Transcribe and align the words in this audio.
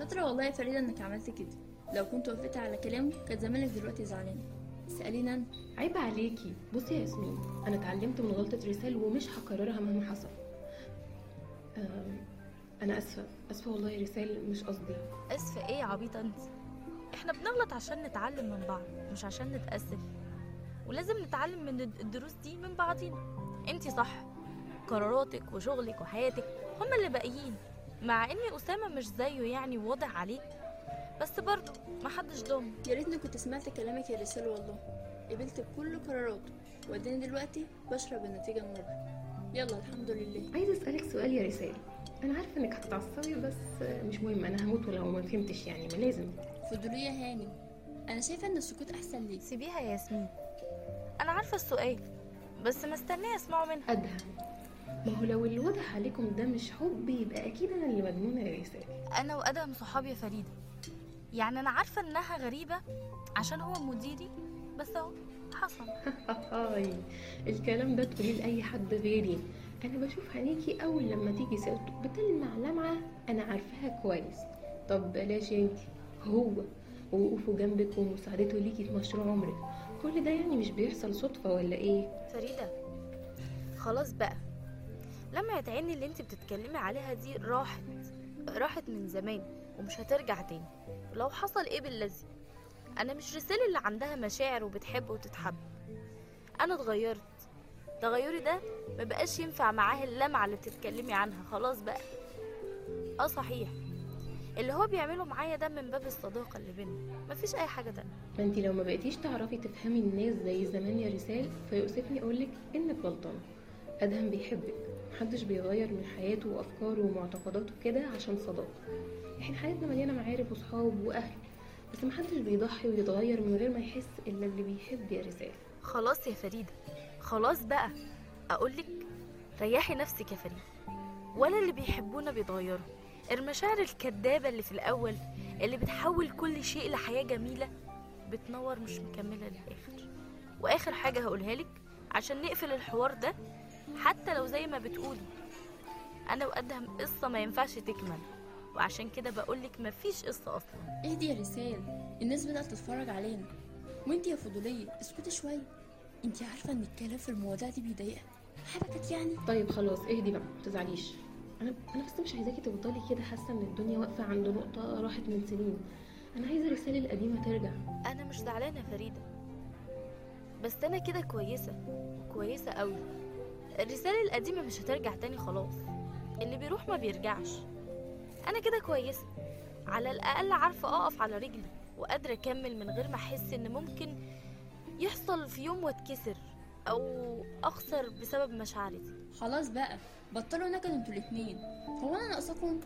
والله 0.00 0.44
يا 0.44 0.50
فريدة 0.50 0.78
إنك 0.78 1.00
عملت 1.00 1.30
كده. 1.30 1.48
لو 1.94 2.04
كنت 2.06 2.28
وافقت 2.28 2.56
على 2.56 2.76
كلامه 2.76 3.12
كانت 3.28 3.40
زمانك 3.42 3.68
دلوقتي 3.70 4.04
زعلانة. 4.04 4.42
اسأليني 4.88 5.34
أنا. 5.34 5.44
عيب 5.78 5.96
عليكي. 5.96 6.54
بصي 6.74 6.94
يا 6.94 7.00
ياسمين 7.00 7.38
أنا 7.66 7.76
اتعلمت 7.76 8.20
من 8.20 8.30
غلطة 8.30 8.68
رسال 8.68 8.96
ومش 8.96 9.28
هكررها 9.38 9.80
مهما 9.80 10.06
حصل. 10.10 10.28
أنا 12.82 12.98
آسفة. 12.98 13.24
آسفة 13.50 13.70
والله 13.70 13.90
يا 13.90 14.02
رسال 14.02 14.50
مش 14.50 14.64
قصدي. 14.64 14.96
آسفة 15.30 15.68
إيه 15.68 15.74
يا 15.76 15.84
عبيطة 15.84 16.20
أنت؟ 16.20 16.36
إحنا 17.14 17.32
بنغلط 17.32 17.72
عشان 17.72 18.02
نتعلم 18.02 18.50
من 18.50 18.64
بعض 18.68 18.82
مش 19.12 19.24
عشان 19.24 19.52
نتأسف. 19.52 19.98
ولازم 20.86 21.22
نتعلم 21.22 21.62
من 21.62 21.80
الد- 21.80 22.00
الدروس 22.00 22.32
دي 22.32 22.56
من 22.56 22.74
بعضينا. 22.74 23.16
انت 23.68 23.88
صح. 23.88 24.24
قراراتك 24.88 25.42
وشغلك 25.52 26.00
وحياتك 26.00 26.44
هما 26.80 26.96
اللي 26.96 27.08
باقيين. 27.08 27.54
مع 28.02 28.24
ان 28.30 28.54
أسامة 28.56 28.88
مش 28.88 29.06
زيه 29.06 29.52
يعني 29.52 29.78
واضح 29.78 30.16
عليه 30.16 30.40
بس 31.20 31.40
برضه 31.40 31.72
محدش 32.04 32.42
ضامن. 32.42 32.72
يا 32.88 32.94
ريتني 32.94 33.18
كنت 33.18 33.36
سمعت 33.36 33.68
كلامك 33.68 34.10
يا 34.10 34.18
رسال 34.18 34.48
والله 34.48 34.76
قبلت 35.30 35.60
بكل 35.60 35.98
قراراته 35.98 36.52
واداني 36.88 37.26
دلوقتي 37.26 37.66
بشرب 37.90 38.24
النتيجة 38.24 38.58
المرة 38.58 39.06
يلا 39.54 39.78
الحمد 39.78 40.10
لله. 40.10 40.50
عايزة 40.54 40.72
أسألك 40.72 41.04
سؤال 41.10 41.32
يا 41.34 41.46
رسال 41.46 41.72
أنا 42.22 42.34
عارفة 42.38 42.56
إنك 42.56 42.74
هتتعصبي 42.74 43.34
بس 43.34 43.54
مش 43.82 44.20
مهم. 44.20 44.44
أنا 44.44 44.64
هموت 44.64 44.86
ولو 44.88 45.04
ما 45.10 45.22
فهمتش 45.22 45.66
يعني 45.66 45.82
ما 45.88 45.92
لازم. 45.92 46.32
فضولية 46.70 47.10
هاني 47.10 47.48
أنا 48.08 48.20
شايفة 48.20 48.46
إن 48.46 48.56
السكوت 48.56 48.90
أحسن 48.90 49.26
ليك. 49.26 49.40
سيبيها 49.40 49.80
يا 49.80 49.90
ياسمين. 49.90 50.26
أنا 51.20 51.30
عارفة 51.32 51.54
السؤال 51.54 51.98
بس 52.64 52.84
مستنية 52.84 53.36
أسمعه 53.36 53.64
منها. 53.64 53.92
ادهم 53.92 54.16
ما 55.06 55.12
هو 55.20 55.24
لو 55.24 55.44
اللي 55.44 55.58
واضح 55.58 55.94
عليكم 55.94 56.30
ده 56.38 56.44
مش 56.44 56.70
حب 56.70 57.08
يبقى 57.08 57.46
أكيد 57.48 57.70
أنا 57.72 57.86
اللي 57.86 58.02
مجنونه 58.02 58.40
يا 58.40 58.60
رسال 58.60 59.12
أنا 59.20 59.36
وأدهم 59.36 59.74
صحاب 59.74 60.06
يا 60.06 60.14
فريدة. 60.14 60.48
يعني 61.32 61.60
أنا 61.60 61.70
عارفة 61.70 62.00
إنها 62.00 62.36
غريبة 62.38 62.74
عشان 63.36 63.60
هو 63.60 63.72
مديري 63.82 64.30
بس 64.78 64.88
أهو 64.96 65.10
حصل. 65.54 65.84
هاي 66.52 66.92
الكلام 67.46 67.96
ده 67.96 68.04
تقوليه 68.04 68.32
لأي 68.38 68.62
حد 68.62 68.94
غيري. 68.94 69.38
أنا 69.84 70.06
بشوف 70.06 70.36
عينيكي 70.36 70.84
أول 70.84 71.02
لما 71.02 71.32
تيجي 71.32 71.56
سيرته 71.56 72.00
بتلمع 72.04 72.54
لمعة 72.70 72.96
أنا 73.28 73.42
عارفاها 73.42 74.00
كويس. 74.02 74.38
طب 74.88 75.12
بلاش 75.12 75.52
انتي 75.52 75.86
هو 76.24 76.50
ووقوفه 77.12 77.56
جنبك 77.56 77.98
ومساعدته 77.98 78.58
ليكي 78.58 78.84
في 78.84 78.92
مشروع 78.92 79.26
عمرك. 79.26 79.54
كل 80.02 80.24
ده 80.24 80.30
يعني 80.30 80.56
مش 80.56 80.70
بيحصل 80.70 81.14
صدفة 81.14 81.52
ولا 81.54 81.76
إيه؟ 81.76 82.08
فريدة 82.32 82.70
خلاص 83.78 84.12
بقى. 84.12 84.36
لما 85.40 85.62
عيني 85.68 85.94
اللي 85.94 86.06
أنت 86.06 86.22
بتتكلمي 86.22 86.78
عليها 86.78 87.14
دي 87.14 87.36
راحت 87.36 87.82
راحت 88.48 88.88
من 88.88 89.08
زمان 89.08 89.42
ومش 89.78 90.00
هترجع 90.00 90.42
تاني. 90.42 90.64
لو 91.14 91.28
حصل 91.28 91.64
إيه 91.64 91.80
بالذي 91.80 92.26
أنا 92.98 93.14
مش 93.14 93.36
رسالة 93.36 93.66
اللي 93.66 93.78
عندها 93.84 94.16
مشاعر 94.16 94.64
وبتحب 94.64 95.10
وتتحب. 95.10 95.54
أنا 96.60 96.74
اتغيرت. 96.74 97.20
تغيري 98.02 98.40
ده 98.40 98.60
مبقاش 98.98 99.38
ينفع 99.38 99.72
معاه 99.72 100.04
اللمعة 100.04 100.44
اللي 100.44 100.56
بتتكلمي 100.56 101.12
عنها. 101.12 101.44
خلاص 101.50 101.82
بقى. 101.82 102.00
آه 103.20 103.26
صحيح. 103.26 103.68
اللي 104.58 104.72
هو 104.72 104.86
بيعمله 104.86 105.24
معايا 105.24 105.56
ده 105.56 105.68
من 105.68 105.90
باب 105.90 106.06
الصداقة 106.06 106.56
اللي 106.56 106.72
بينا 106.72 106.92
مفيش 107.30 107.54
أي 107.54 107.66
حاجة 107.66 107.90
تانية. 107.90 108.10
ما 108.38 108.60
لو 108.60 108.72
ما 108.72 108.82
بقيتيش 108.82 109.16
تعرفي 109.16 109.56
تفهمي 109.56 109.98
الناس 110.00 110.34
زي 110.34 110.66
زمان 110.66 110.98
يا 110.98 111.14
رسال 111.14 111.50
فيؤسفني 111.70 112.22
أقولك 112.22 112.48
إنك 112.74 112.96
غلطانة. 113.04 113.40
أدهم 114.00 114.30
بيحبك 114.30 114.74
محدش 115.14 115.42
بيغير 115.42 115.88
من 115.88 116.04
حياته 116.16 116.48
وأفكاره 116.48 117.00
ومعتقداته 117.06 117.72
كده 117.84 118.00
عشان 118.16 118.38
صداقة. 118.38 118.68
إحنا 119.40 119.56
حياتنا 119.56 119.86
مليانة 119.86 120.12
معارف 120.12 120.52
وصحاب 120.52 121.06
وأهل 121.06 121.32
بس 121.92 122.04
محدش 122.04 122.36
بيضحي 122.38 122.88
ويتغير 122.88 123.40
من 123.40 123.56
غير 123.56 123.70
ما 123.70 123.78
يحس 123.78 124.08
الا 124.26 124.46
اللي 124.46 124.62
بيحب 124.62 125.12
يا 125.12 125.20
رسال 125.26 125.50
خلاص 125.82 126.26
يا 126.26 126.34
فريدة 126.34 126.72
خلاص 127.20 127.62
بقى. 127.62 127.90
أقولك 128.50 128.86
ريحي 129.60 129.94
نفسك 129.94 130.32
يا 130.32 130.36
فريدة. 130.36 130.60
ولا 131.36 131.58
اللي 131.58 131.72
بيحبونا 131.72 132.30
بيتغيروا. 132.30 132.86
المشاعر 133.30 133.78
الكدابة 133.78 134.48
اللي 134.48 134.62
في 134.62 134.72
الأول 134.72 135.14
اللي 135.62 135.76
بتحول 135.76 136.30
كل 136.30 136.64
شيء 136.64 136.90
لحياة 136.90 137.22
جميلة 137.22 137.68
بتنور 138.30 138.78
مش 138.78 138.98
مكملة 139.00 139.48
للآخر. 139.48 140.08
وآخر 140.60 140.92
حاجة 140.92 141.20
هقولها 141.20 141.54
لك 141.54 141.66
عشان 142.12 142.42
نقفل 142.42 142.72
الحوار 142.72 143.14
ده 143.14 143.34
حتى 143.96 144.34
لو 144.34 144.46
زي 144.46 144.66
ما 144.66 144.78
بتقولي. 144.78 145.20
أنا 146.30 146.46
وأدهم 146.46 146.96
قصة 146.96 147.28
ما 147.28 147.38
ينفعش 147.40 147.74
تكمل 147.74 148.18
وعشان 148.76 149.08
كده 149.16 149.30
بقولك 149.30 149.80
مفيش 149.80 150.24
قصة 150.24 150.56
أصلا. 150.56 151.00
اهدي 151.04 151.28
يا 151.28 151.40
رسال 151.40 151.82
الناس 152.22 152.46
بدأت 152.46 152.66
تتفرج 152.66 153.08
علينا. 153.08 153.44
وانت 154.06 154.26
يا 154.26 154.36
فضولية 154.36 154.90
اسكتي 155.00 155.30
شوية. 155.30 155.62
انت 156.24 156.42
عارفة 156.42 156.72
إن 156.72 156.82
الكلام 156.82 157.18
في 157.18 157.28
المواضيع 157.28 157.68
دي 157.70 157.80
بيضايقها. 157.80 158.22
حبكت 158.74 159.10
يعني. 159.10 159.30
طيب 159.48 159.70
خلاص 159.70 159.98
اهدي 160.00 160.30
بقى 160.30 160.40
ما 160.40 160.62
تزعليش. 160.64 161.12
أنا 161.60 161.74
أنا 161.94 162.04
بس 162.06 162.20
مش 162.20 162.34
عايزاكي 162.34 162.60
تفضلي 162.60 163.02
كده 163.10 163.22
حاسة 163.22 163.50
إن 163.50 163.58
الدنيا 163.58 163.98
واقفة 163.98 164.24
عند 164.24 164.48
نقطة 164.48 165.00
راحت 165.00 165.20
من 165.28 165.46
سنين. 165.50 165.78
أنا 166.36 166.46
عايزة 166.46 166.68
الرساله 166.68 166.98
القديمة 166.98 167.44
ترجع. 167.44 167.70
أنا 168.06 168.24
مش 168.24 168.36
زعلانة 168.36 168.78
يا 168.78 168.84
فريدة. 168.90 169.20
بس 170.64 170.84
أنا 170.84 170.98
كده 170.98 171.20
كويسة 171.20 171.74
كويسة 172.34 172.70
قوي 172.70 172.96
الرسالة 173.80 174.22
القديمة 174.22 174.62
مش 174.62 174.80
هترجع 174.80 175.14
تاني 175.14 175.36
خلاص. 175.38 175.74
اللي 176.42 176.56
بيروح 176.56 176.88
ما 176.88 176.96
بيرجعش. 176.96 177.48
أنا 178.48 178.60
كده 178.60 178.78
كويسة. 178.86 179.24
على 179.86 180.10
الأقل 180.10 180.52
عارفة 180.52 180.88
أقف 180.88 181.22
على 181.22 181.36
رجلي 181.38 181.70
وقادرة 181.98 182.32
أكمل 182.32 182.76
من 182.78 182.90
غير 182.90 183.08
ما 183.08 183.14
أحس 183.14 183.52
إن 183.52 183.72
ممكن 183.72 184.16
يحصل 184.98 185.48
في 185.48 185.62
يوم 185.64 185.84
واتكسر 185.84 186.36
أو 186.88 187.00
أخسر 187.64 188.10
بسبب 188.10 188.50
مشاعري 188.54 188.98
دي 188.98 189.12
خلاص 189.40 189.68
بقى 189.68 189.96
بطلوا 190.32 190.68
نكد 190.68 190.90
أنتوا 190.90 191.12
الاتنين. 191.14 191.58
هو 192.02 192.14
أنا 192.14 192.28
ناقصاكم؟ 192.28 192.80